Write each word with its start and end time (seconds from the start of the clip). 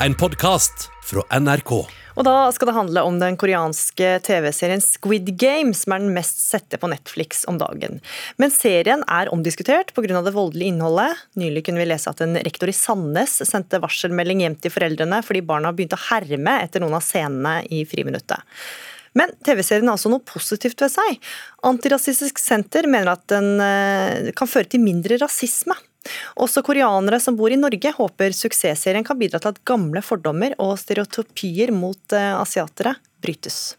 en 0.00 0.14
podkast 0.14 0.90
fra 1.04 1.22
NRK. 1.40 1.70
Og 2.16 2.24
da 2.24 2.34
skal 2.52 2.68
det 2.68 2.74
handle 2.76 3.02
om 3.08 3.18
den 3.20 3.36
koreanske 3.40 4.16
TV-serien 4.24 4.80
Squid 4.84 5.30
Game, 5.40 5.72
som 5.76 5.94
er 5.94 6.02
den 6.02 6.14
mest 6.16 6.40
sette 6.40 6.78
på 6.80 6.88
Netflix 6.90 7.44
om 7.48 7.58
dagen. 7.60 8.00
Men 8.40 8.52
serien 8.52 9.04
er 9.12 9.30
omdiskutert 9.32 9.94
pga. 9.96 10.20
det 10.24 10.34
voldelige 10.36 10.72
innholdet. 10.72 11.22
Nylig 11.40 11.64
kunne 11.66 11.80
vi 11.80 11.88
lese 11.88 12.12
at 12.12 12.20
en 12.24 12.36
rektor 12.36 12.72
i 12.72 12.76
Sandnes 12.76 13.38
sendte 13.48 13.80
varselmelding 13.80 14.44
hjem 14.44 14.58
til 14.60 14.74
foreldrene 14.74 15.22
fordi 15.24 15.44
barna 15.44 15.72
begynte 15.72 15.98
å 15.98 16.06
herme 16.10 16.58
etter 16.64 16.84
noen 16.84 16.98
av 16.98 17.04
scenene 17.04 17.58
i 17.72 17.84
friminuttet. 17.88 18.44
Men 19.16 19.32
TV-serien 19.44 19.88
har 19.88 19.96
også 19.96 20.12
noe 20.12 20.24
positivt 20.28 20.80
ved 20.84 20.92
seg. 20.92 21.20
Antirasistisk 21.64 22.40
Senter 22.40 22.88
mener 22.88 23.14
at 23.14 23.24
den 23.32 23.54
eh, 23.64 24.32
kan 24.36 24.50
føre 24.50 24.68
til 24.68 24.84
mindre 24.84 25.16
rasisme. 25.22 25.76
Også 26.42 26.62
koreanere 26.66 27.20
som 27.22 27.36
bor 27.38 27.52
i 27.52 27.60
Norge 27.60 27.92
håper 27.96 28.36
suksessserien 28.36 29.06
kan 29.06 29.18
bidra 29.20 29.40
til 29.42 29.54
at 29.54 29.64
gamle 29.66 30.02
fordommer 30.04 30.56
og 30.62 30.76
stereotypier 30.80 31.72
mot 31.74 32.16
eh, 32.16 32.32
asiatere 32.36 32.96
brytes. 33.22 33.76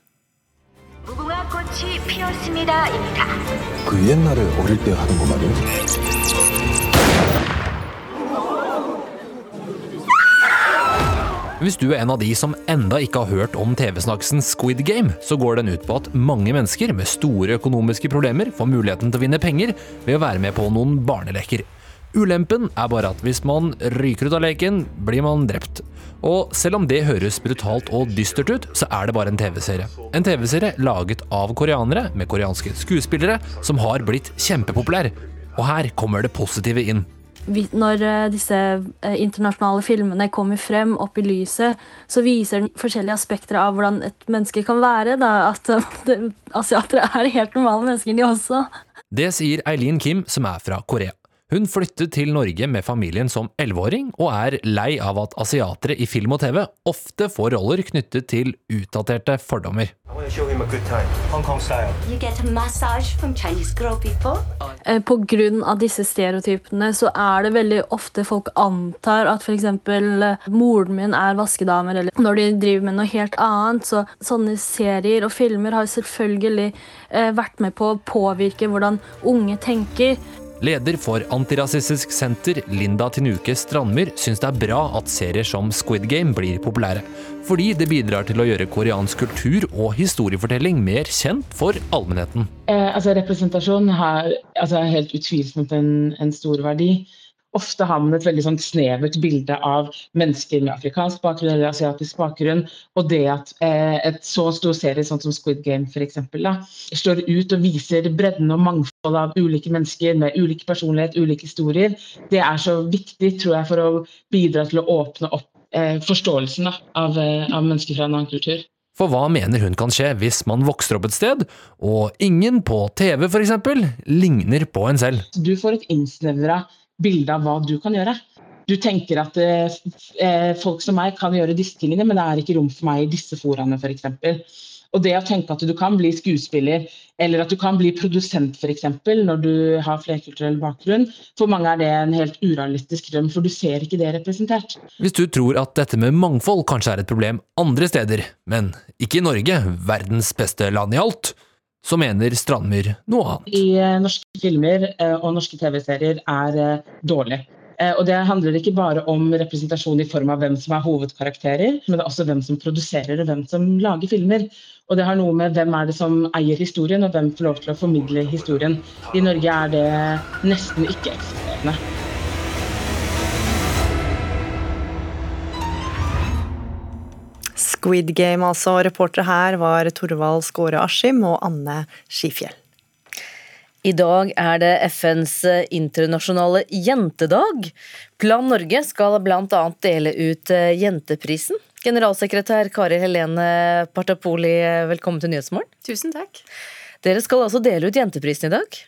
Hvis 11.58 11.74
du 11.82 11.88
er 11.90 12.04
en 12.04 12.12
av 12.14 12.20
de 12.22 12.28
som 12.38 12.52
enda 12.70 13.00
ikke 13.02 13.24
har 13.24 13.32
hørt 13.32 13.56
om 13.58 13.72
TV-snaksen 13.78 14.44
Squid 14.46 14.84
Game, 14.86 15.16
så 15.26 15.40
går 15.42 15.58
den 15.58 15.72
ut 15.74 15.88
på 15.88 15.96
at 15.98 16.12
mange 16.14 16.54
mennesker 16.54 16.92
med 16.94 17.10
store 17.10 17.58
økonomiske 17.58 18.12
problemer 18.14 18.52
får 18.54 18.70
muligheten 18.70 19.10
til 19.10 19.18
å 19.18 19.24
vinne 19.24 19.40
penger 19.42 19.74
ved 20.06 20.20
å 20.20 20.22
være 20.22 20.44
med 20.44 20.54
på 20.60 20.68
noen 20.70 21.00
barneleker. 21.08 21.64
Ulempen 22.16 22.70
er 22.72 22.88
bare 22.92 23.12
at 23.12 23.22
hvis 23.26 23.44
man 23.46 23.74
ryker 24.00 24.30
ut 24.30 24.36
av 24.38 24.44
leken, 24.46 24.86
blir 25.06 25.26
man 25.26 25.48
drept. 25.50 25.84
Og 26.26 26.54
selv 26.56 26.80
om 26.80 26.88
det 26.90 27.04
høres 27.06 27.38
brutalt 27.44 27.92
og 27.94 28.14
dystert 28.18 28.50
ut, 28.50 28.70
så 28.78 28.88
er 28.94 29.10
det 29.10 29.16
bare 29.18 29.34
en 29.34 29.40
TV-serie. 29.40 29.90
En 30.18 30.26
TV-serie 30.26 30.74
laget 30.82 31.22
av 31.34 31.54
koreanere 31.58 32.08
med 32.18 32.30
koreanske 32.32 32.74
skuespillere 32.80 33.38
som 33.62 33.78
har 33.84 34.06
blitt 34.08 34.32
kjempepopulær. 34.40 35.12
Og 35.58 35.64
her 35.68 35.92
kommer 36.00 36.26
det 36.26 36.34
positive 36.34 36.82
inn. 36.82 37.06
når 37.48 38.02
eh, 38.02 38.30
disse 38.32 38.56
eh, 38.56 39.16
internasjonale 39.24 39.82
filmene 39.82 40.30
kommer 40.30 40.58
frem 40.58 40.98
opp 40.98 41.18
i 41.18 41.24
lyset, 41.26 41.78
så 42.08 42.22
viser 42.22 42.62
den 42.62 42.74
forskjellige 42.76 43.14
aspekter 43.14 43.60
av 43.62 43.76
hvordan 43.76 44.02
et 44.04 44.28
menneske 44.28 44.64
kan 44.64 44.82
være. 44.82 45.20
Da. 45.22 45.52
At 45.52 45.70
asiatere 46.62 47.04
altså, 47.06 47.20
er 47.20 47.36
helt 47.36 47.56
normale 47.56 47.92
mennesker, 47.92 48.14
de 48.14 48.26
også. 48.26 48.66
Det 49.10 49.32
sier 49.34 49.62
Eileen 49.70 50.00
Kim, 50.00 50.26
som 50.28 50.46
er 50.50 50.60
fra 50.60 50.82
Korea. 50.88 51.14
Hun 51.48 51.64
flyttet 51.64 52.12
til 52.12 52.34
Norge 52.36 52.68
med 52.68 52.84
familien 52.84 53.30
som 53.32 53.46
11-åring, 53.56 54.10
og 54.20 54.34
er 54.36 54.56
lei 54.68 54.98
av 55.00 55.16
at 55.22 55.32
asiatere 55.40 55.96
i 55.96 56.04
film 56.04 56.34
og 56.36 56.42
TV 56.42 56.58
ofte 56.92 57.30
får 57.32 57.54
roller 57.54 57.80
knyttet 57.88 58.26
til 58.28 58.50
utdaterte 58.68 59.38
fordommer. 59.40 59.94
Eh, 64.84 65.00
På 65.08 65.16
grunn 65.32 65.64
av 65.64 65.80
disse 65.80 66.04
stereotypene 66.10 66.90
så 67.00 67.12
er 67.16 67.48
det 67.48 67.52
veldig 67.56 67.80
ofte 67.96 68.26
folk 68.28 68.52
antar 68.60 69.30
at 69.32 69.46
f.eks. 69.48 69.64
moren 70.52 71.00
min 71.00 71.16
er 71.16 71.38
vaskedamer, 71.40 72.02
eller 72.02 72.20
når 72.20 72.42
de 72.42 72.50
driver 72.66 72.90
med 72.90 72.98
noe 73.00 73.08
helt 73.14 73.40
annet. 73.40 73.88
Så 73.88 74.04
sånne 74.20 74.58
serier 74.60 75.24
og 75.24 75.32
filmer 75.32 75.80
har 75.80 75.88
selvfølgelig 75.88 76.74
eh, 76.74 77.32
vært 77.40 77.64
med 77.64 77.72
på 77.80 77.94
å 77.94 78.02
påvirke 78.04 78.68
hvordan 78.68 79.00
unge 79.24 79.56
tenker. 79.64 80.20
Leder 80.66 80.98
for 80.98 81.22
Antirasistisk 81.34 82.12
Senter, 82.14 82.64
Linda 82.74 83.10
Tinuke 83.14 83.54
Strandmyr, 83.58 84.10
syns 84.18 84.42
det 84.42 84.48
er 84.50 84.60
bra 84.64 84.80
at 84.98 85.12
serier 85.12 85.46
som 85.46 85.70
Squid 85.74 86.08
Game 86.10 86.34
blir 86.38 86.58
populære, 86.64 87.04
fordi 87.46 87.70
det 87.78 87.90
bidrar 87.92 88.26
til 88.26 88.42
å 88.42 88.48
gjøre 88.48 88.66
koreansk 88.74 89.22
kultur 89.22 89.68
og 89.70 89.94
historiefortelling 90.00 90.82
mer 90.82 91.10
kjent 91.14 91.46
for 91.54 91.78
allmennheten. 91.94 92.48
Eh, 92.72 92.90
altså 92.90 93.14
Representasjon 93.20 93.92
har 94.00 94.32
altså, 94.58 94.82
helt 94.82 95.14
utvilsomt 95.14 95.76
en, 95.78 95.92
en 96.18 96.34
stor 96.34 96.66
verdi. 96.66 97.06
Ofte 97.58 97.88
har 97.90 98.02
man 98.04 98.16
et 98.18 98.26
veldig 98.28 98.44
sånn 98.46 98.60
snevert 98.62 99.18
bilde 99.24 99.58
av 99.66 99.90
mennesker 100.20 100.62
med 100.64 100.76
afrikansk 100.76 101.24
bakgrunn 101.24 101.56
eller 101.56 101.72
asiatisk 101.72 102.20
bakgrunn. 102.22 102.66
Og 103.00 103.10
det 103.12 103.24
at 103.34 103.54
eh, 103.66 103.98
et 104.08 104.22
så 104.28 104.48
stor 104.56 104.76
serie 104.78 105.06
sånn 105.08 105.24
som 105.24 105.34
Squid 105.36 105.64
Game 105.66 105.90
for 105.94 106.06
eksempel, 106.06 106.46
da, 106.46 106.56
slår 106.94 107.24
ut 107.26 107.58
og 107.58 107.66
viser 107.66 108.10
bredden 108.20 108.54
og 108.54 108.64
mangfoldet 108.68 109.24
av 109.24 109.36
ulike 109.40 109.74
mennesker 109.74 110.18
med 110.22 110.38
ulik 110.38 110.66
personlighet, 110.70 111.18
ulike 111.18 111.48
historier, 111.50 111.98
det 112.32 112.42
er 112.44 112.62
så 112.62 112.80
viktig 112.88 113.36
tror 113.42 113.60
jeg, 113.60 113.70
for 113.72 113.84
å 113.84 113.92
bidra 114.34 114.68
til 114.70 114.84
å 114.84 114.88
åpne 115.00 115.32
opp 115.34 115.48
eh, 115.76 115.98
forståelsen 116.04 116.70
da, 116.70 116.78
av, 117.00 117.18
eh, 117.22 117.48
av 117.50 117.64
mennesker 117.66 117.98
fra 117.98 118.08
en 118.08 118.18
annen 118.20 118.32
kultur. 118.32 118.66
For 118.98 119.12
hva 119.14 119.28
mener 119.30 119.62
hun 119.62 119.78
kan 119.78 119.94
skje 119.94 120.16
hvis 120.18 120.42
man 120.50 120.66
vokser 120.66 120.98
opp 120.98 121.06
et 121.06 121.16
sted, 121.16 121.46
og 121.78 122.18
ingen 122.24 122.64
på 122.66 122.80
TV 122.98 123.28
f.eks. 123.30 123.54
ligner 124.10 124.66
på 124.74 124.88
en 124.90 124.98
selv? 125.02 125.22
Du 125.38 125.54
får 125.60 125.78
et 125.78 125.88
innsnevra 125.94 126.64
bilde 127.02 127.34
av 127.34 127.46
hva 127.46 127.58
du 127.64 127.78
kan 127.84 127.96
gjøre. 127.96 128.16
Du 128.68 128.76
tenker 128.84 129.22
at 129.22 129.38
eh, 129.40 129.72
eh, 130.20 130.54
folk 130.60 130.82
som 130.84 130.98
meg 131.00 131.16
kan 131.20 131.36
gjøre 131.36 131.56
disse 131.56 131.80
tingene, 131.80 132.04
men 132.08 132.20
det 132.20 132.26
er 132.26 132.42
ikke 132.42 132.58
rom 132.58 132.72
for 132.74 132.90
meg 132.90 133.06
i 133.06 133.12
disse 133.14 133.40
foraene 133.40 133.80
f.eks. 133.80 134.10
Og 134.96 135.04
det 135.04 135.14
å 135.18 135.24
tenke 135.26 135.54
at 135.54 135.64
du 135.68 135.74
kan 135.78 135.98
bli 136.00 136.10
skuespiller 136.16 136.88
eller 137.22 137.42
at 137.44 137.52
du 137.52 137.58
kan 137.60 137.78
bli 137.80 137.92
produsent 137.98 138.60
f.eks. 138.60 138.86
når 139.06 139.40
du 139.44 139.54
har 139.84 140.04
flerkulturell 140.04 140.60
bakgrunn, 140.62 141.08
for 141.40 141.50
mange 141.52 141.72
er 141.72 141.82
det 141.82 141.90
en 141.92 142.14
helt 142.16 142.38
urealistisk 142.44 143.10
drøm, 143.14 143.32
for 143.34 143.46
du 143.46 143.52
ser 143.52 143.84
ikke 143.84 144.00
det 144.00 144.14
representert. 144.20 144.78
Hvis 145.02 145.18
du 145.18 145.26
tror 145.32 145.60
at 145.64 145.74
dette 145.80 146.00
med 146.00 146.16
mangfold 146.18 146.66
kanskje 146.70 146.96
er 146.96 147.04
et 147.04 147.10
problem 147.10 147.42
andre 147.60 147.90
steder, 147.90 148.24
men 148.52 148.72
ikke 149.02 149.22
i 149.22 149.26
Norge, 149.26 149.60
verdens 149.90 150.32
beste 150.38 150.70
land 150.74 150.96
i 150.96 151.02
alt, 151.02 151.34
så 151.88 151.98
mener 152.00 152.36
Strandmyr 152.36 152.94
noe 153.12 153.36
annet. 153.36 153.54
i 153.56 153.78
eh, 153.80 154.00
norske 154.04 154.42
filmer 154.42 154.90
eh, 154.90 155.16
og 155.18 155.38
norske 155.38 155.60
TV-serier 155.60 156.20
er 156.24 156.60
eh, 156.64 156.98
dårlig. 157.08 157.46
Og 157.78 158.08
det 158.08 158.16
handler 158.26 158.56
ikke 158.58 158.72
bare 158.74 159.04
om 159.06 159.28
representasjon 159.38 160.00
i 160.02 160.08
form 160.10 160.32
av 160.34 160.40
hvem 160.42 160.56
som 160.58 160.74
er 160.74 160.82
hovedkarakterer, 160.82 161.76
men 161.86 161.94
det 161.94 162.00
er 162.00 162.08
også 162.08 162.26
hvem 162.26 162.40
som 162.42 162.58
produserer 162.58 163.22
og 163.22 163.30
hvem 163.30 163.44
som 163.52 163.68
lager 163.84 164.10
filmer. 164.10 164.48
Og 164.90 164.98
det 164.98 165.06
har 165.06 165.20
noe 165.20 165.36
med 165.38 165.54
hvem 165.54 165.78
er 165.78 165.92
det 165.92 165.94
som 166.00 166.24
eier 166.32 166.58
historien, 166.58 167.06
og 167.06 167.14
hvem 167.14 167.30
får 167.38 167.50
lov 167.52 167.62
til 167.62 167.76
å 167.76 167.78
formidle 167.78 168.26
historien. 168.34 168.80
I 169.14 169.22
Norge 169.30 169.60
er 169.60 169.72
det 169.78 169.86
nesten 170.50 170.90
ikke 170.90 171.14
Squid 177.88 178.10
Game, 178.12 178.44
altså. 178.44 178.74
Reportere 178.84 179.24
her 179.24 179.56
var 179.62 179.88
Torvald 179.96 180.44
Skåre 180.44 180.82
Askim 180.84 181.22
og 181.24 181.38
Anne 181.46 181.86
Skifjell. 182.12 182.52
I 183.88 183.94
dag 183.96 184.34
er 184.36 184.58
det 184.60 184.72
FNs 184.92 185.38
internasjonale 185.72 186.66
jentedag. 186.68 187.70
Plan 188.20 188.50
Norge 188.52 188.82
skal 188.84 189.16
bl.a. 189.24 189.62
dele 189.86 190.12
ut 190.12 190.52
eh, 190.52 190.74
Jenteprisen. 190.76 191.56
Generalsekretær 191.86 192.68
Kari 192.76 193.00
Helene 193.00 193.48
Partapoli, 193.96 194.58
velkommen 194.92 195.24
til 195.24 195.32
Nyhetsmorgen. 195.32 195.72
Tusen 195.88 196.12
takk. 196.12 196.44
Dere 197.08 197.24
skal 197.24 197.46
altså 197.46 197.64
dele 197.64 197.88
ut 197.88 197.96
Jenteprisen 197.96 198.52
i 198.52 198.58
dag. 198.58 198.82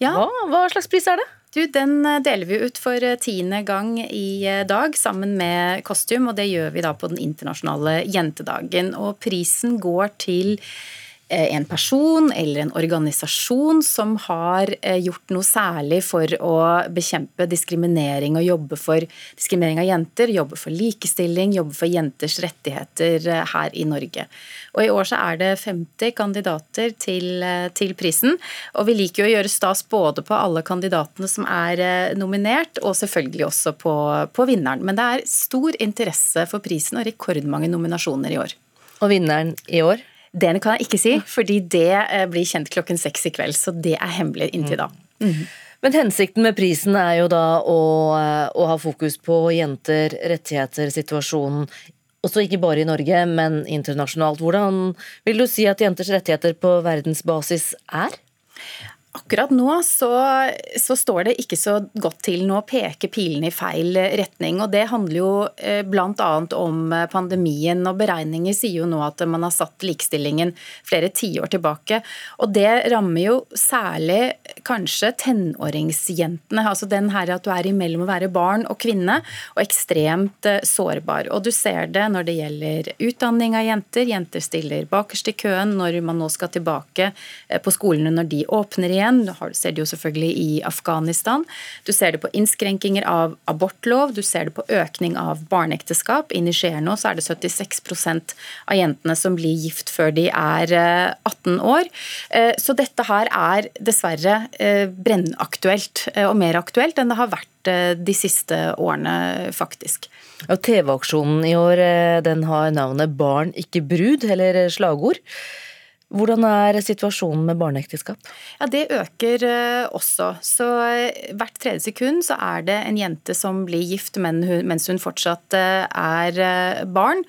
Ja, 0.00 0.16
Hva, 0.16 0.30
hva 0.48 0.64
slags 0.72 0.88
pris 0.88 1.04
er 1.10 1.20
det? 1.20 1.28
Du, 1.54 1.66
Den 1.66 2.06
eh, 2.06 2.20
deler 2.24 2.48
vi 2.48 2.60
ut 2.64 2.78
for 2.80 3.04
eh, 3.04 3.18
tiende 3.20 3.62
gang 3.68 3.98
i 4.00 4.44
eh, 4.48 4.64
dag 4.66 4.96
sammen 4.96 5.36
med 5.36 5.84
Kostium, 5.84 6.30
og 6.30 6.38
det 6.38 6.48
gjør 6.48 6.72
vi 6.72 6.84
da 6.84 6.94
på 6.96 7.10
den 7.12 7.20
internasjonale 7.20 8.02
jentedagen. 8.08 8.94
Og 8.96 9.18
prisen 9.20 9.76
går 9.82 10.14
til 10.22 10.56
en 11.32 11.64
person 11.64 12.32
eller 12.36 12.66
en 12.66 12.72
organisasjon 12.76 13.82
som 13.84 14.14
har 14.26 14.72
gjort 15.00 15.32
noe 15.32 15.46
særlig 15.46 16.02
for 16.04 16.34
å 16.44 16.56
bekjempe 16.92 17.46
diskriminering 17.48 18.36
og 18.36 18.44
jobbe 18.44 18.78
for 18.80 19.06
diskriminering 19.38 19.80
av 19.82 19.88
jenter, 19.88 20.32
jobbe 20.34 20.58
for 20.60 20.74
likestilling, 20.74 21.54
jobbe 21.56 21.76
for 21.76 21.90
jenters 21.90 22.38
rettigheter 22.44 23.30
her 23.54 23.72
i 23.72 23.86
Norge. 23.88 24.26
Og 24.76 24.84
I 24.84 24.90
år 24.92 25.08
så 25.08 25.20
er 25.20 25.40
det 25.40 25.50
50 25.62 26.14
kandidater 26.16 26.94
til, 27.00 27.44
til 27.76 27.96
prisen. 27.98 28.36
Og 28.76 28.88
vi 28.88 28.96
liker 29.00 29.24
jo 29.24 29.30
å 29.30 29.34
gjøre 29.34 29.52
stas 29.52 29.84
både 29.88 30.24
på 30.26 30.36
alle 30.36 30.64
kandidatene 30.66 31.28
som 31.30 31.48
er 31.48 32.14
nominert, 32.18 32.80
og 32.82 32.96
selvfølgelig 32.98 33.48
også 33.48 33.74
på, 33.80 33.96
på 34.32 34.48
vinneren. 34.48 34.84
Men 34.84 34.98
det 34.98 35.08
er 35.08 35.26
stor 35.28 35.76
interesse 35.80 36.46
for 36.50 36.64
prisen 36.64 37.00
og 37.00 37.08
rekordmange 37.08 37.70
nominasjoner 37.72 38.32
i 38.36 38.40
år. 38.42 38.56
Og 39.02 39.10
vinneren 39.12 39.56
i 39.68 39.82
år? 39.84 40.02
Det 40.32 40.52
kan 40.64 40.78
jeg 40.78 40.86
ikke 40.86 41.00
si, 41.00 41.18
fordi 41.28 41.58
det 41.60 41.92
eh, 41.92 42.24
blir 42.30 42.46
kjent 42.48 42.70
klokken 42.72 43.00
seks 43.00 43.28
i 43.28 43.32
kveld. 43.34 43.56
Så 43.58 43.74
det 43.76 43.98
er 43.98 44.14
hemmelig 44.16 44.48
inntil 44.56 44.80
da. 44.80 44.88
Men 45.82 45.96
hensikten 45.96 46.46
med 46.46 46.54
prisen 46.56 46.96
er 46.96 47.16
jo 47.18 47.26
da 47.30 47.60
å, 47.60 47.80
eh, 48.16 48.48
å 48.54 48.68
ha 48.70 48.78
fokus 48.80 49.18
på 49.18 49.44
jenter, 49.52 50.14
rettigheter, 50.30 50.92
situasjonen. 50.94 51.66
Også 52.22 52.44
ikke 52.44 52.60
bare 52.62 52.84
i 52.84 52.86
Norge, 52.86 53.24
men 53.26 53.64
internasjonalt. 53.66 54.38
Hvordan 54.38 54.94
vil 55.26 55.42
du 55.42 55.48
si 55.50 55.66
at 55.66 55.82
jenters 55.82 56.12
rettigheter 56.14 56.54
på 56.54 56.76
verdensbasis 56.86 57.72
er? 57.90 58.14
Akkurat 59.12 59.50
nå 59.52 59.82
så, 59.84 60.08
så, 60.80 60.94
står 60.96 61.26
det 61.26 61.32
ikke 61.42 61.56
så 61.60 61.74
godt 62.00 62.22
til. 62.24 62.46
Nå 62.48 62.62
peker 62.64 63.10
pilene 63.12 63.50
i 63.50 63.52
feil 63.52 63.92
retning. 64.16 64.62
og 64.64 64.70
Det 64.72 64.86
handler 64.88 65.18
jo 65.18 65.32
eh, 65.60 65.82
bl.a. 65.84 66.30
om 66.56 66.78
eh, 66.96 67.04
pandemien. 67.12 67.82
og 67.90 67.98
Beregninger 68.00 68.56
sier 68.56 68.80
jo 68.80 68.88
nå 68.88 69.02
at 69.04 69.20
man 69.28 69.44
har 69.44 69.52
satt 69.52 69.84
likestillingen 69.84 70.54
flere 70.88 71.12
tiår 71.12 71.52
tilbake. 71.52 72.00
og 72.40 72.54
Det 72.56 72.70
rammer 72.94 73.26
jo 73.26 73.36
særlig 73.52 74.41
kanskje 74.66 75.12
tenåringsjentene. 75.24 76.64
altså 76.68 76.86
Den 76.86 77.10
her 77.14 77.30
at 77.34 77.44
du 77.44 77.50
er 77.54 77.66
imellom 77.68 78.04
å 78.04 78.10
være 78.10 78.30
barn 78.32 78.66
og 78.70 78.80
kvinne, 78.82 79.20
og 79.56 79.62
ekstremt 79.62 80.48
eh, 80.48 80.62
sårbar. 80.66 81.30
Og 81.32 81.42
Du 81.42 81.50
ser 81.52 81.86
det 81.92 82.08
når 82.12 82.28
det 82.28 82.36
gjelder 82.38 82.92
utdanning 82.98 83.56
av 83.58 83.66
jenter. 83.66 84.06
Jenter 84.08 84.40
stiller 84.40 84.86
bakerst 84.90 85.28
i 85.28 85.36
køen 85.36 85.76
når 85.78 86.00
man 86.02 86.18
nå 86.22 86.28
skal 86.32 86.52
tilbake 86.52 87.12
på 87.62 87.72
skolene 87.74 88.12
når 88.14 88.28
de 88.30 88.42
åpner 88.46 88.92
igjen. 88.92 89.24
Du 89.26 89.32
ser 89.56 89.74
det 89.74 89.82
jo 89.82 89.88
selvfølgelig 89.88 90.32
i 90.38 90.50
Afghanistan. 90.66 91.44
Du 91.86 91.92
ser 91.92 92.14
det 92.14 92.22
på 92.22 92.30
innskrenkinger 92.32 93.06
av 93.08 93.36
abortlov, 93.50 94.14
du 94.14 94.22
ser 94.22 94.48
det 94.48 94.56
på 94.56 94.64
økning 94.68 95.16
av 95.20 95.42
barneekteskap. 95.50 96.32
I 96.32 96.42
Niger 96.44 96.80
nå 96.84 96.96
så 96.98 97.10
er 97.10 97.18
det 97.18 97.26
76% 97.26 98.34
av 98.70 98.78
jentene 98.78 99.16
som 99.18 99.36
blir 99.38 99.54
gift 99.54 99.92
før 99.92 100.12
de 100.14 100.28
er 100.30 100.72
18 100.72 101.56
eh, 101.56 101.66
år. 101.74 101.90
Eh, 102.30 102.52
så 102.60 102.76
dette 102.78 103.06
her 103.08 103.30
er 103.32 103.68
dessverre 103.80 104.36
eh, 104.51 104.51
brennaktuelt, 104.58 106.06
og 106.26 106.36
mer 106.38 106.58
aktuelt 106.60 106.98
enn 107.00 107.12
det 107.12 107.18
har 107.18 107.32
vært 107.32 107.70
de 108.04 108.14
siste 108.16 108.56
årene, 108.74 109.50
faktisk. 109.54 110.08
TV-aksjonen 110.48 111.44
i 111.46 111.54
år 111.56 111.82
den 112.26 112.42
har 112.48 112.72
navnet 112.74 113.14
'Barn, 113.16 113.52
ikke 113.56 113.84
brud', 113.86 114.26
eller 114.28 114.66
slagord. 114.68 115.22
Hvordan 116.12 116.44
er 116.44 116.76
situasjonen 116.84 117.46
med 117.48 117.56
barneekteskap? 117.60 118.20
Ja, 118.60 118.66
Det 118.68 118.84
øker 118.92 119.44
eh, 119.48 119.86
også. 119.96 120.34
Så 120.44 120.66
eh, 120.84 121.32
Hvert 121.32 121.56
tredje 121.56 121.86
sekund 121.88 122.24
så 122.26 122.36
er 122.36 122.66
det 122.66 122.76
en 122.84 122.98
jente 123.00 123.34
som 123.36 123.64
blir 123.64 123.80
gift 123.80 124.18
mens 124.20 124.88
hun 124.90 125.00
fortsatt 125.00 125.56
eh, 125.56 125.86
er 125.88 126.84
barn. 126.84 127.24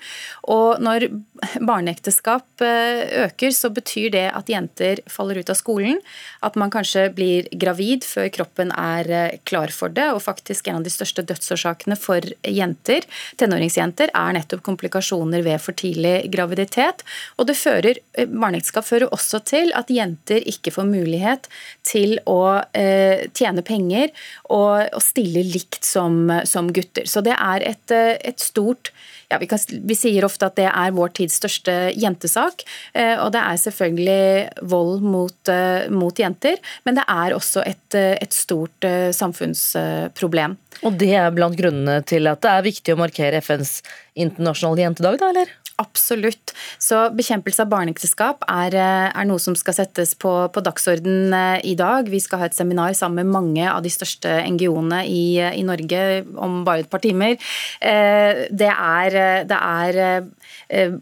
Og 0.52 0.82
når 0.84 1.08
barneekteskap 1.70 2.44
øker, 2.60 3.50
så 3.56 3.70
betyr 3.72 4.10
det 4.12 4.26
at 4.36 4.52
jenter 4.52 5.00
faller 5.08 5.40
ut 5.40 5.50
av 5.50 5.56
skolen. 5.56 6.00
At 6.44 6.58
man 6.60 6.72
kanskje 6.72 7.08
blir 7.16 7.48
gravid 7.56 8.04
før 8.04 8.28
kroppen 8.28 8.72
er 8.76 9.38
klar 9.48 9.72
for 9.72 9.88
det. 9.88 10.10
Og 10.12 10.22
faktisk 10.24 10.68
en 10.68 10.82
av 10.82 10.84
de 10.84 10.92
største 10.92 11.24
dødsårsakene 11.24 11.96
for 11.96 12.20
jenter, 12.44 13.08
tenåringsjenter, 13.40 14.12
er 14.12 14.36
nettopp 14.36 14.64
komplikasjoner 14.66 15.44
ved 15.46 15.62
for 15.64 15.76
tidlig 15.76 16.28
graviditet. 16.34 17.04
Og 17.38 17.48
det 17.48 17.56
fører 17.58 18.00
barneekteskap 18.28 18.73
skal 18.74 18.86
føre 18.86 19.10
også 19.14 19.40
til 19.46 19.72
at 19.78 19.90
jenter 19.92 20.42
ikke 20.50 20.72
får 20.74 20.88
mulighet 20.90 21.48
til 21.86 22.18
å 22.30 22.60
eh, 22.74 23.26
tjene 23.36 23.64
penger 23.66 24.10
og, 24.50 24.90
og 24.90 25.02
stille 25.04 25.44
likt 25.46 25.84
som, 25.86 26.26
som, 26.48 26.72
gutter. 26.74 27.06
Så 27.06 27.22
det 27.24 27.36
er 27.36 27.64
et, 27.64 27.94
eh, 27.94 28.16
et 28.24 28.42
stort 28.42 28.90
ja, 29.30 29.38
vi, 29.40 29.48
kan, 29.48 29.58
vi, 29.88 29.96
sier 29.96 30.26
ofte 30.26 30.46
at 30.50 30.56
det 30.58 30.66
er 30.68 30.94
vår 30.94 31.14
tids 31.16 31.38
største 31.40 31.72
jentesak. 31.96 32.66
Eh, 32.92 33.16
og 33.16 33.32
det 33.34 33.40
er 33.40 33.62
selvfølgelig 33.62 34.68
vold 34.74 35.04
mot, 35.06 35.52
eh, 35.52 35.86
mot 35.92 36.18
jenter, 36.18 36.60
men 36.84 36.98
det 36.98 37.06
er 37.10 37.36
også 37.36 37.64
et, 37.66 37.96
et 37.96 38.34
stort 38.36 38.84
samfunnsproblem. 39.16 40.58
Og 40.84 40.96
det 41.00 41.12
er 41.16 41.32
blant 41.34 41.56
grunnene 41.56 42.00
til 42.06 42.28
at 42.30 42.42
det 42.44 42.52
er 42.52 42.66
viktig 42.66 42.94
å 42.94 43.00
markere 43.00 43.40
FNs 43.44 43.78
internasjonale 44.18 44.84
jentedag, 44.84 45.20
da, 45.22 45.30
eller? 45.32 45.54
Absolutt. 45.76 46.52
Så 46.78 47.08
bekjempelse 47.18 47.64
av 47.64 47.70
barneekteskap 47.72 48.44
er, 48.46 48.74
eh, 48.78 49.08
er, 49.10 49.24
noe 49.26 49.42
som 49.42 49.56
skal 49.58 49.74
settes 49.74 50.12
på, 50.14 50.30
på 50.54 50.62
dagsorden 50.62 51.34
eh, 51.34 51.66
i 51.66 51.74
dag. 51.74 52.06
Vi 52.06 52.20
skal 52.22 52.38
ha 52.38 52.46
et 52.46 52.54
seminar 52.54 52.94
sammen 52.94 53.24
med 53.26 53.34
mange 53.34 53.64
av 53.66 53.82
de 53.82 53.90
største 53.90 54.36
NGO-ene 54.54 55.02
i, 55.10 55.40
i, 55.42 55.64
Norge 55.66 56.22
om 56.38 56.60
bare 56.66 56.84
et 56.84 56.90
par 56.92 57.02
timer. 57.02 57.34
Eh, 57.82 58.44
det 58.54 58.70
er, 58.70 59.18
det 59.50 59.58
er 59.58 60.30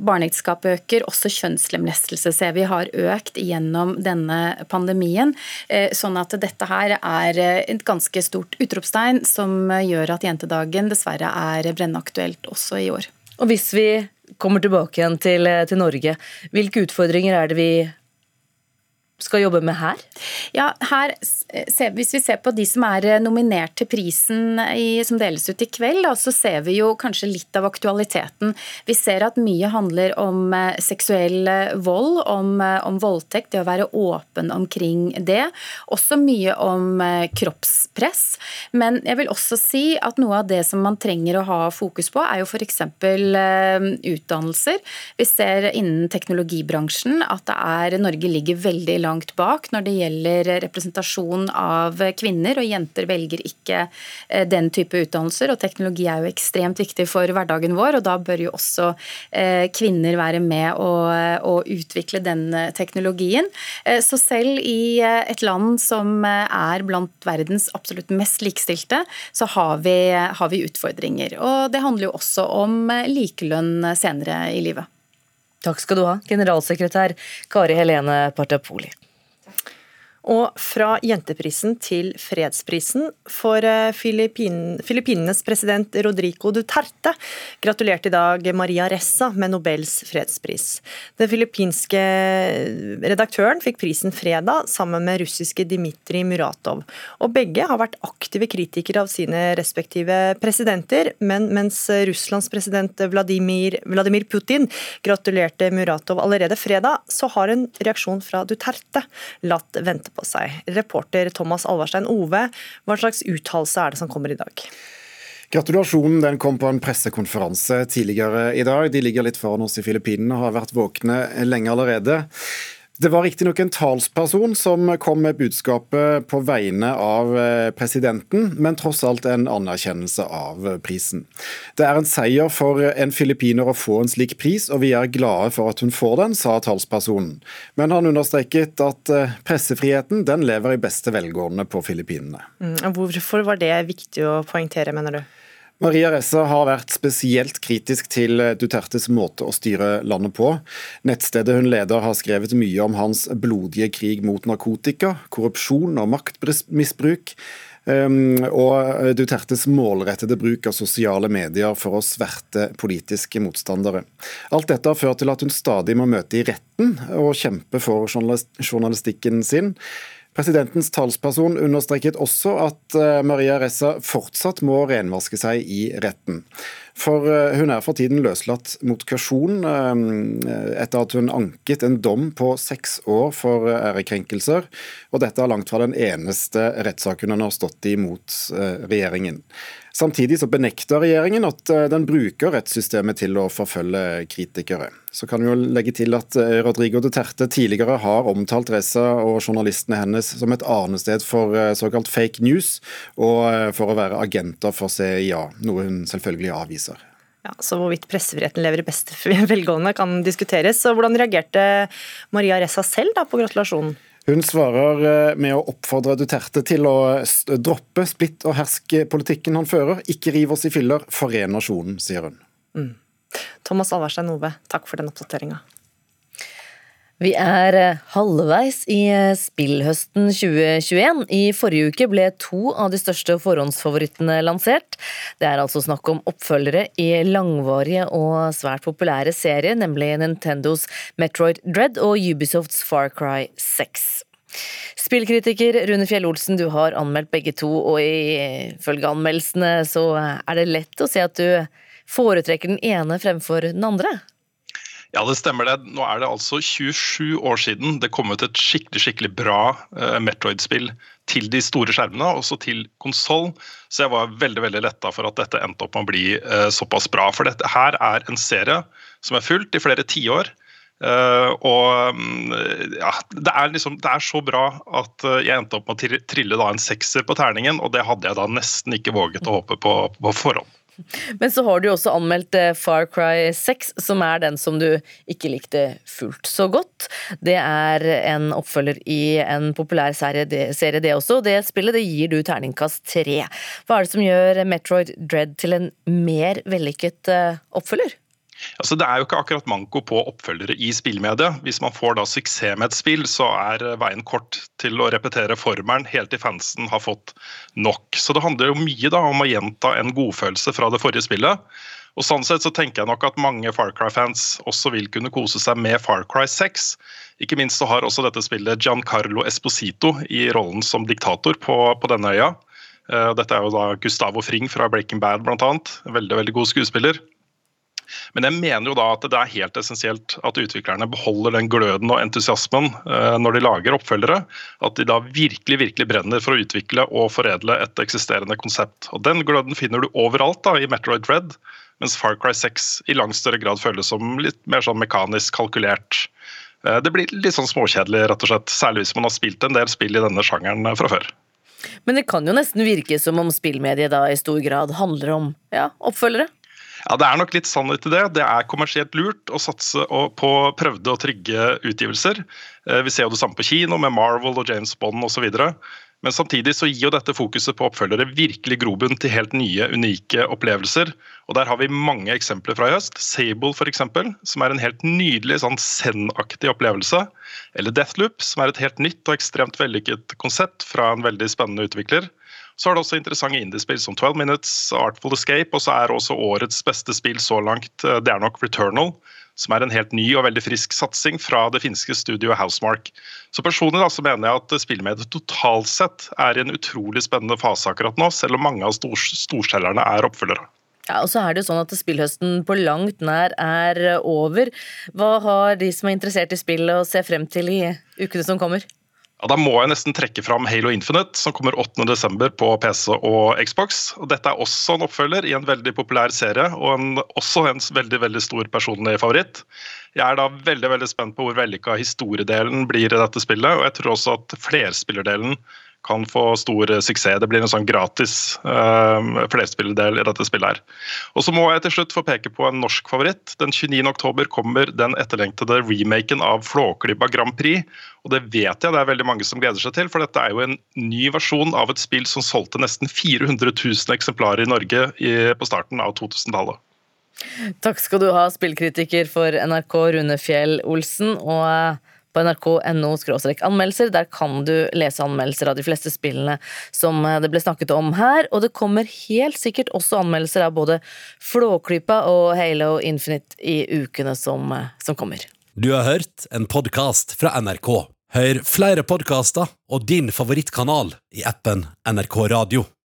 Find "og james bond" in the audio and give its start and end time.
364.58-365.24